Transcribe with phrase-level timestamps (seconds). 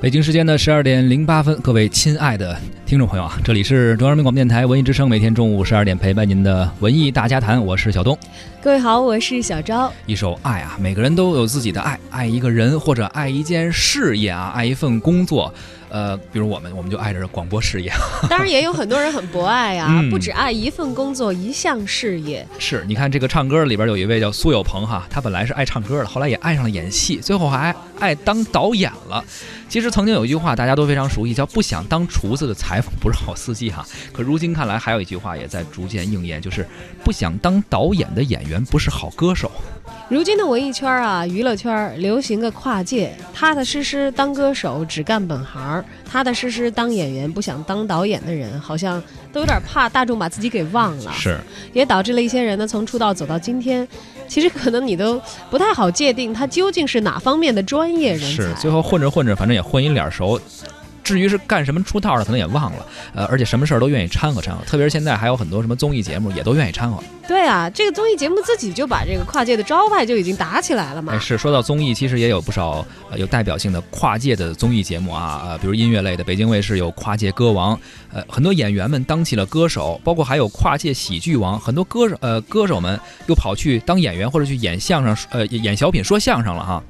[0.00, 8.18] 北京时间的十二点零八分，各位亲爱的听众朋友啊，这里是中央人民广播电台文艺之声，每天中午十二点陪伴您的文艺大家谈，我是小东。
[8.62, 9.92] 各位好，我是小昭。
[10.06, 15.52] 一首爱啊，每个人都有自己的爱，爱一个人或者爱一件事业啊，爱一份工作。
[15.90, 17.92] 呃，比如我们，我们就爱着广播事业。
[18.30, 22.46] 当然，也有很多人很博爱啊，嗯不止爱一份工作、一项事业。
[22.58, 29.22] 是，你看这个唱歌里边有一位叫苏有朋哈，他本来是爱唱歌的，后来也爱上了演戏，最后还爱当导演了。
[29.70, 33.86] 其实曾经有一句话大家都非常熟悉，叫“不想当厨子的裁缝不是好司机”哈。
[34.12, 36.66] 可如今看来，还有一句话也在逐渐应验，就是
[37.04, 39.48] “不想当导演的演员不是好歌手
[40.10, 49.00] 如今的文艺圈啊，娱乐圈流行个跨界，踏踏实实当歌手，只干本行；踏踏实实当演员，不想当导演的人，好像
[49.32, 50.96] 都有点怕大众把自己给忘”。
[51.06, 51.12] 了。
[51.12, 51.38] 是，
[51.72, 53.86] 也导致了一些人呢，从出道走到今天，
[54.26, 58.42] 其实可能你都不太好界定他究竟是哪方面的专业人才。
[58.42, 60.40] 是，最后混着混着，反正也混一脸熟。
[61.10, 62.86] 至于是干什么出道的，可能也忘了。
[63.14, 67.02] 呃，而且什么事儿都愿意掺和掺和，特别是现在还有很多什么综艺节目，也都愿意掺和。
[67.26, 71.12] 对啊，这个综艺节目自己就把这个跨界的招牌就已经打起来了嘛。
[71.12, 77.76] 哎，是说到综艺，其实也有不少呃有代表性的跨界的综艺节目啊，呃，比如音乐类的，北京卫视有《跨界歌王》，
[78.12, 86.82] 呃，很多演员们当起了歌手，包括还有跨界喜剧王，很多歌手呃歌手们又跑去当演员或者去演相声，呃，演小品说相声了哈。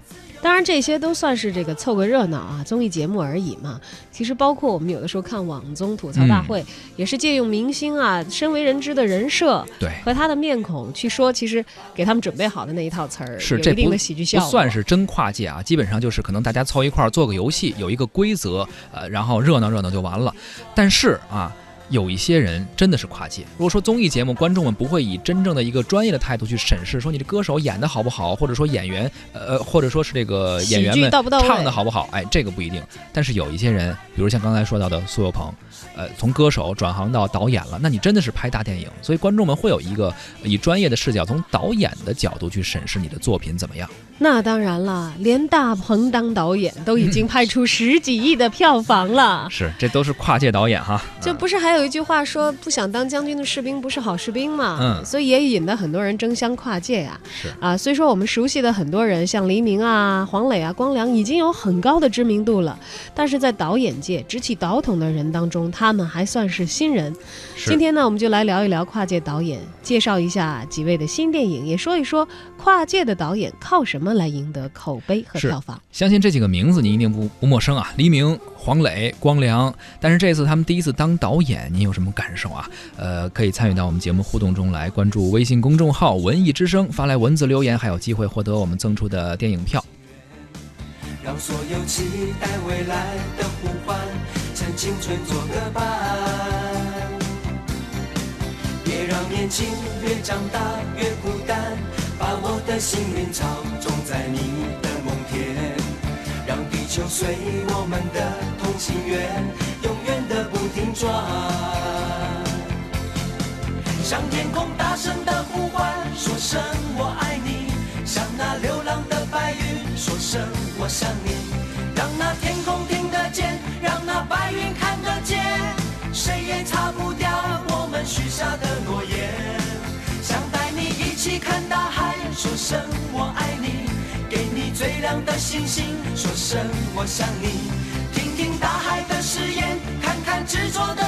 [0.43, 3.81] 当然，这些都算是这个凑个热闹啊，综艺节目而已嘛。
[4.11, 6.65] 其实，包括我们有的时候看网综吐槽大会，
[6.97, 14.51] 也是借用明星啊身为人知的人设对，和他的面孔去说，其实给他们准备好的那一套词儿，是这一定的喜剧效不果。
[14.51, 20.35] 算是真跨界啊，基本上就是可能大家凑一块儿做个游戏，有一个规则，呃，然后热闹热闹就完了。
[20.75, 21.55] 但是啊。
[21.91, 23.43] 有一些人真的是跨界。
[23.59, 31.11] 如果说综艺节目，观众们不会以真正的一个专业的态度去审视，说你这歌手演的好不好，或者说演员，呃，或者说是这个演员们
[31.43, 32.83] 唱的好不好，哎，这个不一定。
[33.13, 35.53] 但是有一些人，比如像刚才说到的苏有朋，
[35.97, 43.89] 呃，从歌手转行到导演了，那你真的是拍大电影，所以观众们会有一个以专业的视角，从导演的角度去审视你的作品怎么样。
[44.23, 49.49] 那当然了，连大鹏当导演都已经拍出十几亿的票房了。
[49.51, 51.03] 是，这都是跨界导演哈。
[51.23, 54.79] 这不是还有一句话说“不想当将军的士兵不是好士兵”嘛？
[54.81, 62.79] 嗯所以也引得很多人争相跨界呀、是啊，虽说我们熟悉的很多人，像黎明啊、黄磊啊、光良，已经有很高的知名度了，
[63.15, 67.15] 但是在导演界执起导筒的人当中，他们还算是新人。
[67.57, 72.27] 是今天呢，我们就来聊一聊跨界导演，介绍一下几位的新电影，也说一说
[72.57, 75.81] 跨界的导演靠什么来赢得口碑和票房。
[75.93, 79.73] 相信这几个名字您一定不不陌生啊，黎明、黄磊、光良。
[80.01, 82.69] 但是这次他们第一次当导演，您有什么感受啊？
[82.97, 89.85] 呃，可以参与到我们节目互动中来，关注微信公众号“文艺之声”，发来文字留言，还有机会获得我们赠出的电影票。
[91.23, 92.05] 让所有期
[92.41, 93.99] 待未来的呼唤，
[94.55, 95.85] 趁青春做个伴。
[98.83, 99.67] 别让年轻
[100.03, 100.59] 越长大
[100.97, 101.77] 越孤单，
[102.19, 103.47] 把我的幸运草
[103.81, 104.39] 种在你
[104.83, 105.70] 的梦田，
[106.91, 107.37] 就随
[107.69, 108.21] 我们的
[108.61, 109.45] 同心圆，
[109.85, 111.09] 永远的不停转。
[114.03, 116.61] 向天空大声的呼唤，说声
[116.99, 117.71] 我爱你；
[118.05, 120.41] 向那流浪的白云说声
[120.81, 121.31] 我想你。
[121.95, 122.85] 让那天空
[135.11, 135.85] 亮的星星，
[136.15, 136.61] 说声
[136.95, 137.69] 我想你。
[138.15, 141.03] 听听大海的誓言，看看执着的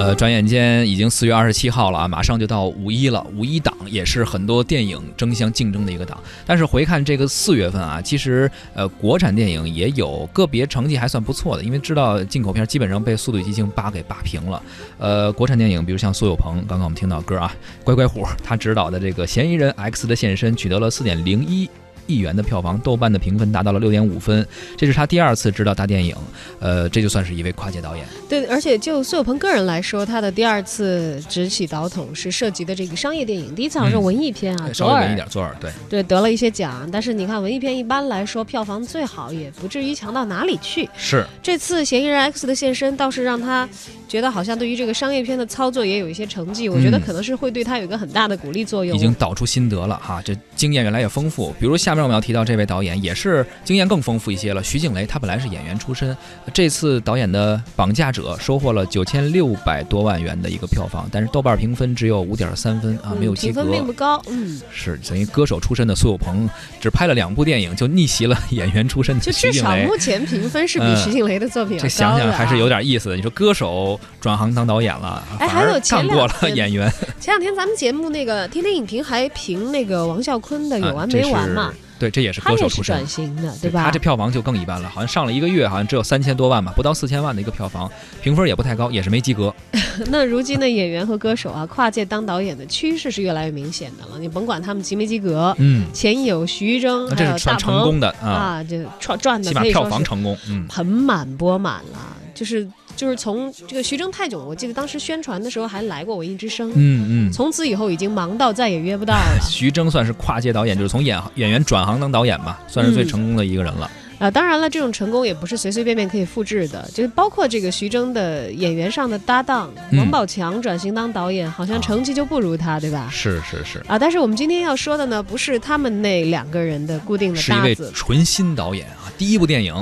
[0.00, 3.22] 呃，转眼间已经四月二十七号了啊，马上就到五一了。
[3.36, 6.18] 五一档也是很多电影争相竞争的一个档。
[6.46, 14.62] 但是回看这个四月份啊，其实呃，国产电影也有个别成绩还算不错的，因为知道进口片基本上被《速度与激情八》给霸屏了。
[14.96, 21.68] 呃，国产电影比如像苏有朋，刚刚我们听到歌啊，乖乖虎他执导的这个《嫌疑人 X 的现身》取得了四点零一。
[22.06, 26.14] 亿元的票房，豆瓣的评分达到了六点五分，这是他第二次执导大电影，
[26.58, 28.04] 呃，这就算是一位跨界导演。
[28.28, 35.70] 对，而且就苏有朋个人来说，他的第二次执起导筒是涉及的这个商业电影，第一次好像是嗯文艺片啊，稍微文一点，左耳对。
[35.88, 40.88] 对得了一些奖，但是你看文艺片一般来说票房最好也不至于强到哪里去。
[40.96, 43.68] 是，这次嫌疑人 X 的现身倒是让他
[44.10, 48.96] 觉得好像对于这个商业片的操作也有一些成绩，我觉得嗯可能是会对他有一个很大的鼓励作用。
[48.96, 51.54] 已经导出心得了哈，这经验越来越丰富。
[51.60, 54.60] 比如下面我们要提到这位导演，也是经验更丰富一些了。
[54.64, 56.16] 徐静蕾，他本来是演员出身，
[56.52, 63.78] 这次导演的《绑架者》收获了九千六百多万元的一个票房，但是豆瓣评分只有五点三分啊，嗯没有及格评分。
[63.78, 69.86] 并不高，嗯，是等于歌手出身的苏有朋，只拍了两部电影就逆袭了演员出身的就至少徐静蕾。
[69.86, 72.18] 目前评分是比嗯徐静蕾的作品要这想。
[72.18, 73.14] 想还是有点意思的。
[73.14, 83.06] 你说歌手转行当导演了，哎还有前干过了演员，前两天咱们节目那个天天影评还评那个王啸坤的有 完没完嘛，对，这也是歌手出身转。
[83.06, 83.84] 型的，对吧？
[83.84, 87.90] 他这票房就更一般了，好像上了一个月，好像只有三千多万吧，不到四千万的一个票房，
[88.22, 89.54] 评分也不太高，也是没及格。
[90.08, 94.18] 那如今的演员和歌手啊，跨界当导演的趋势是越来越明显的了。
[94.18, 100.36] 你甭管他们及没及格，嗯，前有徐峥，那这是算成鹏功的啊，啊，这赚赚的起码票房成功。
[100.48, 102.16] 嗯，盆满钵满了。
[102.32, 102.66] 就是
[102.96, 107.32] 就是从这个徐峥、泰囧，我记得当时宣传的时候还来过《文艺之声》，嗯嗯。
[107.32, 109.38] 从此以后已经忙到再也约不到了。
[109.48, 113.90] 徐峥算是跨界导演，就是从演演员转行当导演吧，算是最嗯成功的一个人了。
[114.18, 123.08] 啊，当然了，这种成功也不是随随便便可以复制的，就是包括这个徐峥的演员上的搭档嗯王宝强转型当导演，好像成绩就不如他，对吧？
[123.10, 129.74] 是是是，啊，但是我们今天要说的呢，不是他们那两个人的固定的是一位，纯新导演啊，第一部电影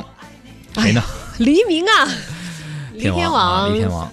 [0.74, 1.02] 谁呢？
[1.38, 2.08] 黎明啊，
[2.98, 4.10] 黎天啊，王，李天王。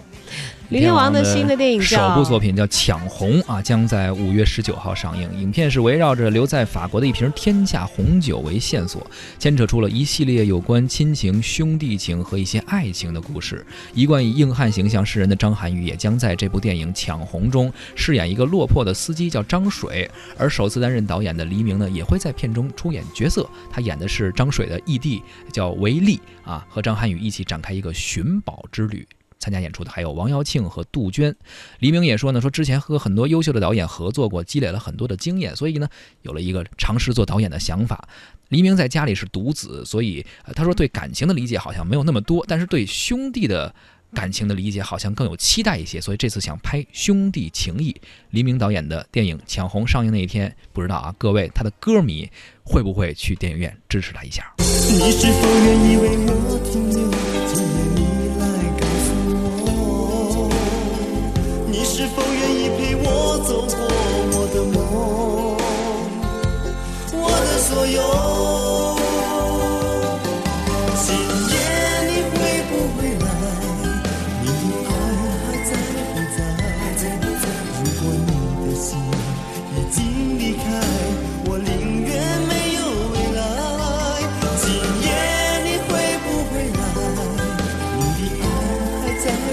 [0.76, 5.30] 黎天王的新的电影首部作品叫《抢红》啊，将在五月十九号上映。
[5.40, 13.66] 影片是围绕着留在法国的一瓶天价红酒为线索，牵扯出了一系列有关亲情、兄弟情和一些爱情的故事。
[13.94, 20.12] 一贯以硬汉形象示人的张涵予也将在这部电影《抢红》中饰演一个落魄的司机，叫张水。
[20.38, 25.24] 而首次担任导演的黎明呢，也会在片中出演角色，他演的是张水的义弟，
[25.54, 29.08] 叫维利啊，和张涵予一起展开一个寻宝之旅。
[29.46, 31.36] 参加演出的还有王瑶庆和杜鹃。
[31.78, 35.88] 黎明也说呢，说之前和很多优秀的导演合作过，积累了很多的经验，所以呢，
[36.24, 38.10] 有了一个尝试做导演的想法。
[38.50, 40.26] 黎明在家里是独子，所以、
[40.56, 43.74] 他说对感情的理解好像没有那么多，但是对兄弟的
[44.14, 47.96] 感情的理解好像更有期待一些，所以这次想拍兄弟情谊。
[48.32, 52.30] 黎明导演的电影《抢红》上映那一天，不知道啊，各位他的歌迷
[52.64, 54.54] 会不会去电影院支持他一下？
[54.58, 56.55] 你是否愿意为我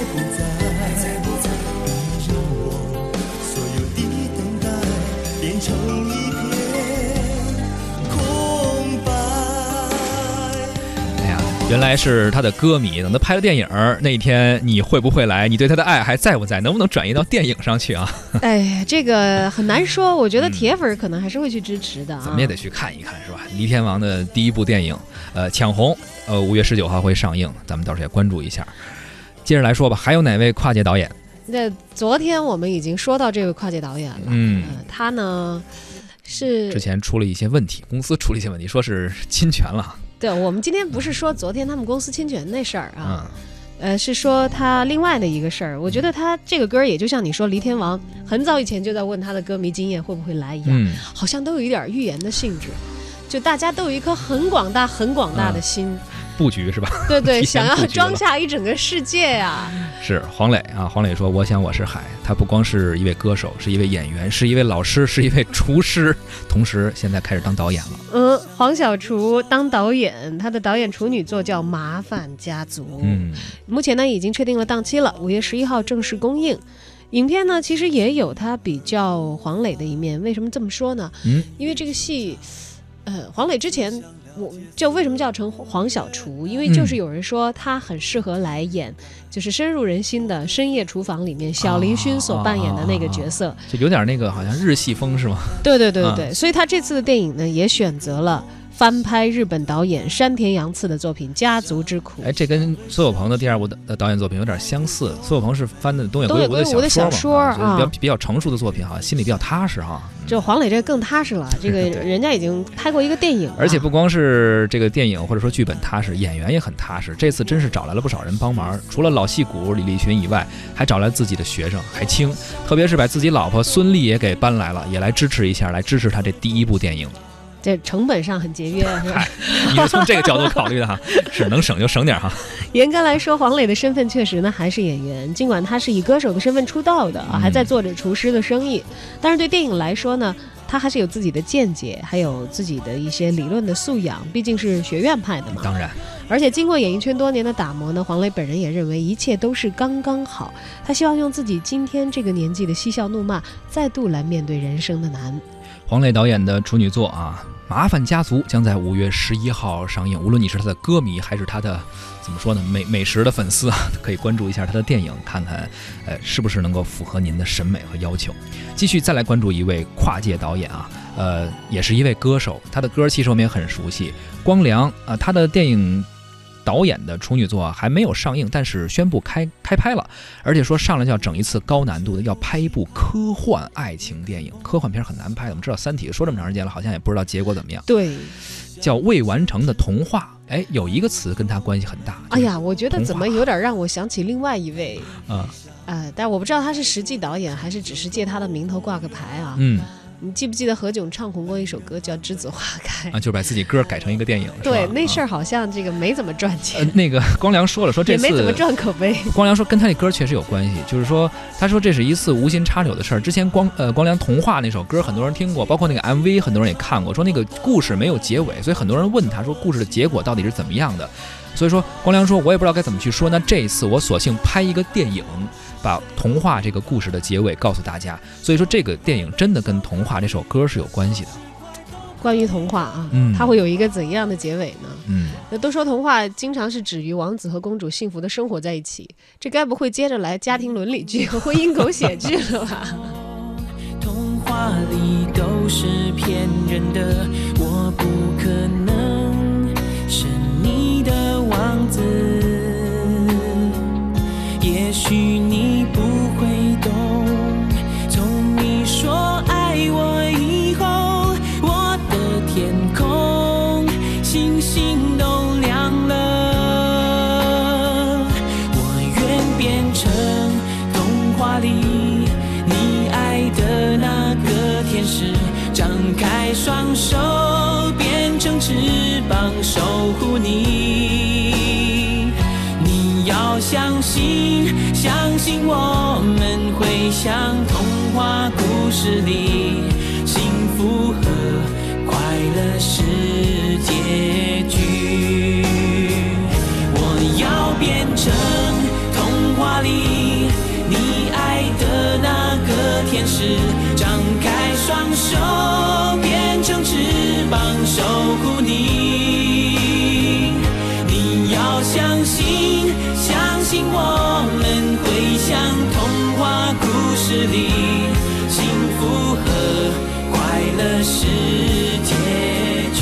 [0.02, 1.49] 在不在？
[3.43, 3.99] 所有的
[4.37, 4.66] 等待
[5.40, 5.75] 变成
[6.08, 6.43] 一片
[8.10, 9.08] 空白。
[11.19, 11.38] 哎呀，
[11.70, 13.02] 原来是他的歌迷。
[13.02, 13.66] 等他拍了电影
[14.00, 15.49] 那一天，你会不会来？
[15.49, 16.60] 你对他的爱还在不在？
[16.60, 18.12] 能不能转移到电影上去啊？
[18.40, 22.22] 哎呀，这个很难说，我觉得铁粉儿可能还是会去支持的啊。
[22.25, 23.40] 咱们也得去看一看，是吧？
[23.56, 24.96] 黎天王的第一部电影，
[25.32, 25.93] 呃，《抢红》，
[26.26, 28.66] 呃，五月十九号会上映，咱们到时候也关注一下。
[29.52, 31.10] 接着来说吧，还有哪位跨界导演？
[31.44, 35.62] 那昨天我们已经说到这位跨界导演了，嗯呃他呢
[36.25, 39.94] 是之前出了一些问题，公司出了一些问题，说是侵权了。
[40.19, 43.31] 对，我们今天不是说昨天他们公司侵权那事儿啊，
[43.81, 45.78] 嗯，呃，是说他另外的一个事儿。
[45.78, 52.69] 我觉得他这个歌儿也就像你说黎天王很早以前就在问他的歌迷经验会不会来一样，嗯，好像都有一点预言的性质。
[53.28, 55.94] 就大家都有一颗很广大、很广大的心，
[56.36, 56.91] 布局是吧？
[57.08, 59.70] 对 对，想要装下一整个世界呀、
[60.03, 66.17] 是黄磊啊，黄磊说：“我想我是海。”他不光是一位歌手，是一位演员，是一位老师，是一位厨师，
[66.48, 67.91] 同时现在开始当导演了。
[68.12, 72.82] 嗯，黄小厨当导演，他的导演处女作叫《麻烦家族》。
[73.03, 73.32] 嗯，
[73.67, 76.58] 目前呢已经确定了档期了，五月十一号正式公映。
[77.10, 81.10] 影片呢其实也有他比较黄磊的一面，为什么这么说呢？
[81.27, 82.39] 嗯，因为这个戏，
[83.05, 83.93] 呃，黄磊之前
[84.36, 86.46] 我就为什么叫成黄小厨？
[86.46, 88.94] 因为嗯就是有人说他很适合来演，
[89.31, 93.55] 就是深入人心的《深夜厨房》里面小林勋所扮演的那个角色。
[93.70, 95.36] 就有点那个好像日系风是吗？
[95.62, 102.22] 对对对对对，所以他这次的电影呢也选择了翻拍日本导演山田洋次的作品《家族之苦》。
[102.26, 105.14] 哎，这跟苏有朋的第二部的的导演作品有点相似。
[105.22, 110.02] 苏有朋是翻的东野圭圭吾的小小说嘛，就是比较啊比较成熟的作品哈，心里比较踏实哈。
[110.05, 117.12] 嗯这黄磊这更踏实了，这个 人家已经拍过一个电影了，而且不光是这个电影或者说剧本踏实，演员也很踏实。
[117.19, 122.32] 这次真是找来了不少人帮忙，除了老戏骨李立群以外，还找来自己的学生海清，
[122.69, 127.08] 特别是把自己老婆孙俪也给搬来了，也来支持一下，来支持他这第一部电影。
[127.62, 129.24] 这成本上很节约， 是吧？
[129.72, 130.98] 你是从这个角度考虑的哈，
[131.32, 132.31] 是能省就省点哈。
[132.72, 138.82] 严格来说，黄磊的身份确实呢还是演员，尽管他是以歌手的身份出道的啊，嗯还在做着厨师的生意，
[139.20, 140.34] 但是对电影来说呢，
[140.66, 145.60] 他还是有自己的见解，还有自己的一些理论的素养，毕竟是学院派的嘛。
[145.62, 145.90] 当然，
[146.28, 150.52] 而且经过演艺圈多年的打磨呢，黄磊本人也认为一切都是刚刚好。
[150.84, 155.38] 他希望用自己今天这个年纪的嬉笑怒骂，再度来面对人生的难。
[155.93, 160.19] 黄磊导演的处女作啊，《麻烦家族》将在五月十一号上映。
[160.19, 161.79] 无论你是他的歌迷，还是他的
[162.22, 165.69] 怎么说呢美美食的粉丝啊， 可以关注一下他的电影，看看
[166.06, 168.34] 呃是不是能够符合您的审美和要求。
[168.75, 176.03] 继续再来关注一位跨界导演啊，呃，也是一位歌手，他的歌其实我们也很熟悉，光良啊，他的电影。
[176.64, 180.10] 导演的处女作啊还没有上映，但是宣布开开拍了，
[180.42, 184.52] 而且说上来就要整一次高难度的，要拍一部科幻爱情电影。
[184.62, 187.82] 科幻片很难拍的，我们知道《三体》说这么长时间了，好像也不知道结果怎么样。
[187.86, 188.16] 对，
[188.81, 192.22] 叫未完成的童话，哎，有一个词跟他关系很大。
[192.31, 195.48] 哎呀，我觉得怎么有点让我想起另外一位，啊，
[195.86, 199.56] 呃，但我不知道他是实际导演还是只是借他的名头挂个牌啊。
[199.58, 199.81] 嗯
[200.24, 203.10] 你记不记得何炅唱红过一首歌叫《栀子花开》？
[203.12, 205.26] 啊，就是把自己歌改成一个电影，对，那事儿。
[205.26, 209.17] 好像这个没怎么赚呃钱，，那个光良说了，说这次也没怎么赚口碑。
[209.34, 213.20] 光良说跟他那歌确实有关系，就是说他说这是一次无心插柳的事儿。
[213.20, 221.08] 之前光呃光良童话那首歌很多人听过，包括那个 MV 很多人也看过，说那个故事没有结尾，所以很多人问他说故事的结果到底是怎么样的。
[221.55, 225.25] 所以说光良说我也不知道该怎么去说，那这一次我索性拍一个电影，
[225.82, 228.19] 把童话这个故事的结尾告诉大家。
[228.43, 231.29] 所以说这个电影真的跟童话这首歌是有关系的。
[232.21, 234.89] 关于童话啊，嗯它会有一个怎样的结尾呢？
[235.09, 239.09] 嗯，那都说童话经常是止于王子和公主幸福的生活在一起，
[239.41, 242.97] 这该不会接着来家庭伦理剧和婚姻狗血剧了吧？
[244.01, 247.27] 童话里都是骗人的，
[283.62, 287.32] 相信，相信我们会像
[287.69, 289.84] 童话故事里，
[290.26, 290.42] 幸
[290.76, 291.22] 福和
[292.04, 292.12] 快
[292.56, 293.02] 乐是
[293.78, 295.64] 结局。
[296.92, 296.98] 我
[297.38, 298.32] 要变成
[299.14, 299.88] 童话里
[300.90, 302.70] 你爱的那个
[303.08, 303.56] 天使，
[303.94, 308.02] 张开双手，变成翅膀守
[308.42, 308.52] 护
[313.94, 315.53] 我们会像
[315.93, 316.01] 童
[316.39, 316.84] 话故
[317.15, 317.69] 事里，
[318.49, 318.65] 幸
[318.99, 319.44] 福和
[320.32, 320.37] 快
[320.79, 321.27] 乐是
[322.03, 322.11] 结
[322.99, 323.01] 局。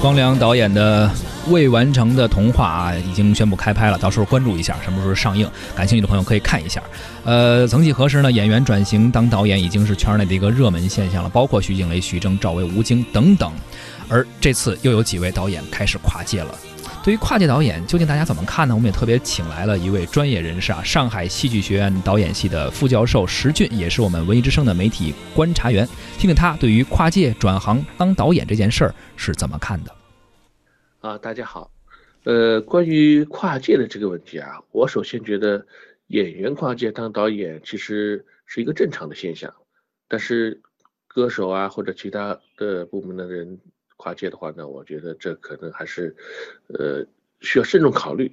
[0.00, 1.10] 光良导演的
[1.48, 6.80] 未完成的童话啊，已经宣布开拍了，到时候关注一下什么时候上映，感兴趣的朋友可以看一下。
[7.24, 13.52] 呃，曾几何时呢，演员转型当导演已经是圈内的一个热门现象了，包括徐静蕾、徐峥、赵薇、吴京等等。
[14.08, 16.54] 而这次又有几位导演开始跨界了。
[17.04, 18.72] 对于跨界导演，究竟大家怎么看呢？
[18.72, 25.84] 我们也特别请来了一位专业人士啊，上海戏剧学院导演系的副教授石俊，也是我们文艺之声的媒体观察员，
[26.16, 29.92] 听听他对于跨界转行当导演这件事儿是怎么看的。
[31.00, 31.72] 啊，大家好，
[32.22, 35.66] 呃，关于跨界的这个问题啊，我首先觉得
[36.06, 39.52] 演员跨界当导演其实是一个正常的现象，
[40.06, 40.60] 但是
[41.08, 43.58] 歌手啊或者其他的部门的人
[44.02, 46.16] 跨界的话呢，我觉得这可能还是
[46.66, 47.06] 呃
[47.38, 48.32] 需要慎重考虑。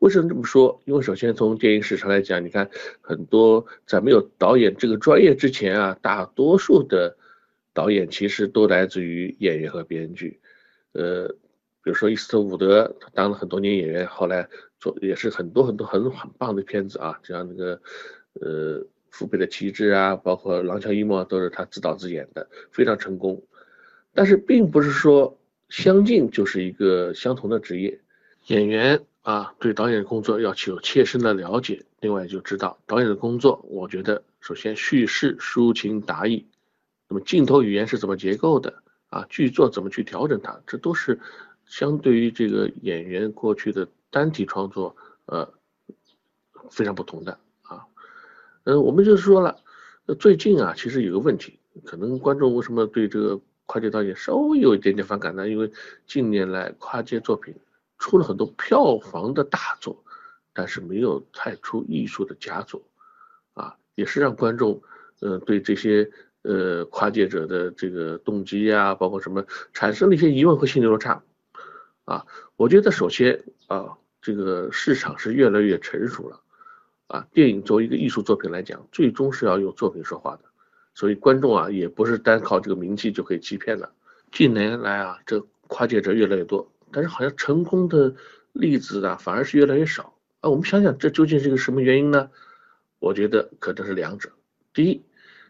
[0.00, 0.78] 为什么这么说？
[0.84, 2.68] 因为首先从电影史上来讲，你看
[3.00, 7.16] 很多在没有导演这个专业之前啊，大多数的
[7.72, 10.38] 导演其实都来自于演员和编剧，
[10.92, 11.28] 呃，
[11.82, 14.46] 比如说伊斯特伍德，他当了很多年演员，后来
[14.78, 17.80] 做也是很多很多很很棒的片子啊，就像那个
[18.40, 18.80] 呃
[19.10, 23.42] 《父辈的旗帜》啊，包括《廊桥遗梦》都是他自导自演的，非常成功。
[24.14, 25.38] 但是并不是说
[25.68, 28.00] 相近就是一个相同的职业。
[28.46, 36.46] 演员啊，对导演的工作要有切身的了解，另外就知道导演的工作，我觉得首先叙事抒情达意，
[37.08, 39.26] 那么镜头语言是怎么结构的啊？
[39.28, 40.58] 剧作怎么去调整它？
[40.66, 41.20] 这都是
[41.66, 45.52] 相对于这个演员过去的单体创作，呃，
[46.70, 47.84] 非常不同的啊。
[48.64, 49.58] 嗯，我们就说了，
[50.18, 53.40] 最近啊，其实有个问题，可能观众为什么对这个
[53.70, 55.48] 跨界导演稍微有一点点反感呢？
[55.48, 55.70] 因为
[56.04, 57.54] 近年来跨界作品。
[58.02, 60.02] 出了很多票房的大作，
[60.54, 62.82] 但是没有太出艺术的佳作，
[63.52, 64.80] 啊，也是让观众，
[65.20, 66.10] 呃，对这些
[66.40, 71.22] 呃跨界者的这个动机呀，包括什么，产生了一些疑问和心理落差，
[72.06, 72.24] 啊，
[72.56, 76.40] 我觉得首先啊，这个市场是越来越成熟了，
[77.08, 80.44] 啊，电影作为一个艺术作品来讲，最终是要用作品说话的，
[81.00, 83.90] 所以观众啊，也不是单靠这个名气就可以欺骗的。
[84.30, 86.70] 近年来啊，这跨界者越来越多。
[86.92, 88.14] 但是好像成功的
[88.52, 90.50] 例子啊，反而是越来越少啊。
[90.50, 92.28] 我们想想，这究竟是一个什么原因呢？
[92.98, 94.30] 我觉得可能是两者。
[94.74, 95.02] 第一，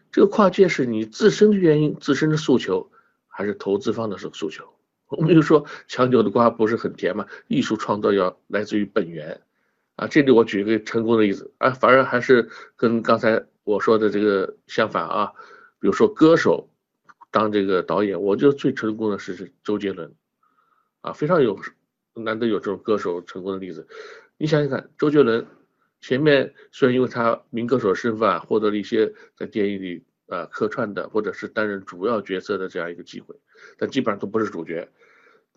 [0.09, 2.89] 这个跨界是你自身的原因、自身的诉求，
[3.27, 4.63] 还是投资方的诉诉求？
[5.11, 7.25] 我们就说强扭的瓜不是很甜嘛。
[7.49, 9.41] 艺术创造要来自于本源
[9.97, 10.07] 啊。
[10.07, 15.33] 这里我举一个成功的例子啊，反而还是跟刚才我说的这个相反啊。
[15.79, 16.69] 比如说歌手
[17.31, 20.13] 当这个导演，我觉得最成功的是是周杰伦。
[21.01, 21.59] 啊，非常有
[22.13, 23.87] 难得有这种歌手成功的例子。
[24.37, 25.47] 你想想看，周杰伦
[25.99, 33.35] 前面虽然因为他民歌手身份啊，获得了一些在电影里啊客串的或者是担任主要角色的这样一个机会，
[33.79, 34.87] 但基本上都不是主角。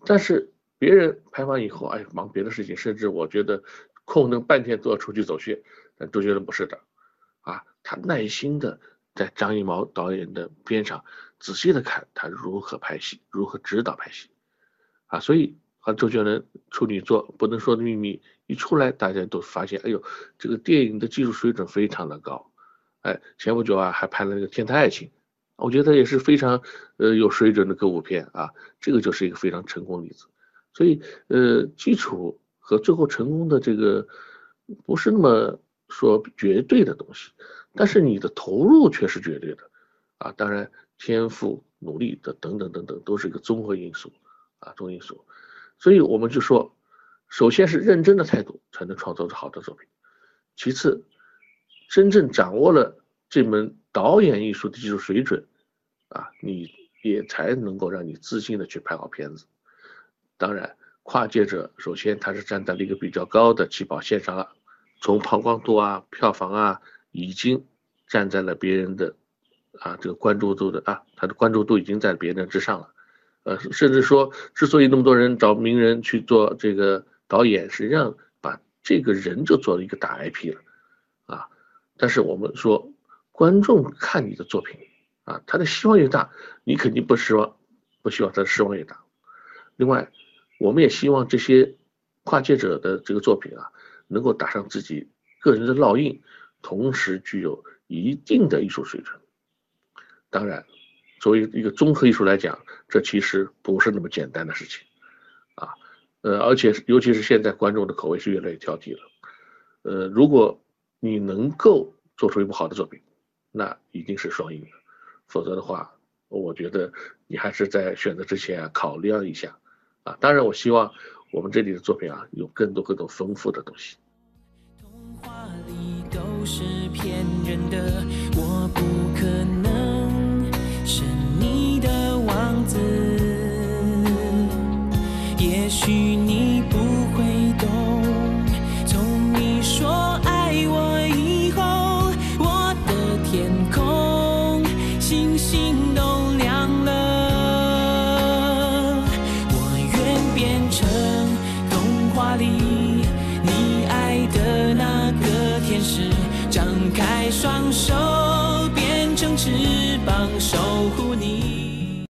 [0.03, 3.63] 但是别人拍完以后，哎，忙别的事情，甚至我觉得
[4.03, 5.61] 空能半天都要出去走穴。
[5.95, 6.79] 但周杰伦不是的，
[7.41, 8.79] 啊，他耐心的
[9.13, 11.05] 在张艺谋导演的边上
[11.39, 14.29] 仔细的看他如何拍戏，如何指导拍戏。
[15.05, 20.03] 啊，所以和周杰伦处女作《不能说的秘密》一出来，大家都发现，哎呦，
[20.39, 22.51] 这个电影的技术水准非常的高。
[23.01, 25.07] 哎，前不久啊，还拍了那个《天台爱情》，
[25.57, 26.63] 我觉得也是非常
[26.97, 28.49] 呃有水准的歌舞片啊。
[28.81, 30.25] 这个就是一个非常成功例子。
[30.73, 34.07] 所以呃，基础和最后成功的这个
[34.85, 37.31] 不是那么说绝对的东西，
[37.75, 39.69] 但是你的投入却是绝对的
[40.17, 40.31] 啊。
[40.31, 44.11] 当然，天赋、努力的等等等等，都是一个综合因素。
[44.59, 45.25] 啊，综合因素，
[45.77, 46.75] 所以我们就说，
[47.27, 49.85] 首先是认真的态度才能创作出好的作品，
[50.55, 51.03] 其次，
[51.89, 52.97] 真正掌握了
[53.29, 55.45] 这门导演艺术的技术水准，
[56.07, 56.71] 啊，你
[57.03, 59.45] 也才能够让你自信的去拍好片子。
[60.37, 64.53] 当然，跨界者首先他是站在了一个比较高的起跑线上了，
[65.01, 66.81] 从曝光度啊、票房啊，
[67.15, 67.65] 已经
[68.07, 69.15] 站在了别人的
[69.79, 72.91] 啊这个关注度的啊，他的关注度已经在别人之上了。
[73.43, 80.61] 呃，甚至说，之所以那么多人找名人去做这个导演，实际上把这个人就做了一个大 IP 了，
[81.27, 81.47] 啊，
[81.95, 82.91] 但是我们说，
[83.31, 84.79] 观众看你的作品，
[85.25, 86.31] 啊，他的希望越大，
[86.63, 87.55] 你肯定不失望，
[88.01, 89.03] 不希望他的失望越大。
[89.75, 90.09] 另外，
[90.59, 91.75] 我们也希望这些
[92.23, 93.69] 跨界者的这个作品啊，
[94.07, 95.07] 能够打上自己
[95.39, 96.23] 个人的烙印，
[96.65, 99.19] 同时具有一定的艺术水准。
[100.31, 100.65] 当然。
[101.21, 104.85] 作为一个综合艺术来讲，这其实不是那么简单的事情，
[105.55, 105.73] 啊，
[106.21, 109.01] 呃，而且尤其是现在观众的口味是越来越挑剔了，
[109.81, 110.61] 呃，如果
[110.99, 113.01] 你能够做出一部好的作品，
[113.49, 114.67] 那一定是双赢的，
[115.25, 115.95] 否则的话，
[116.27, 116.93] 我觉得
[117.25, 119.57] 你还是在选择之前啊考量一下，
[120.03, 120.93] 啊，当然我希望
[121.31, 123.97] 我们这里的作品啊有更多更多丰富的东西。
[127.69, 128.03] 的，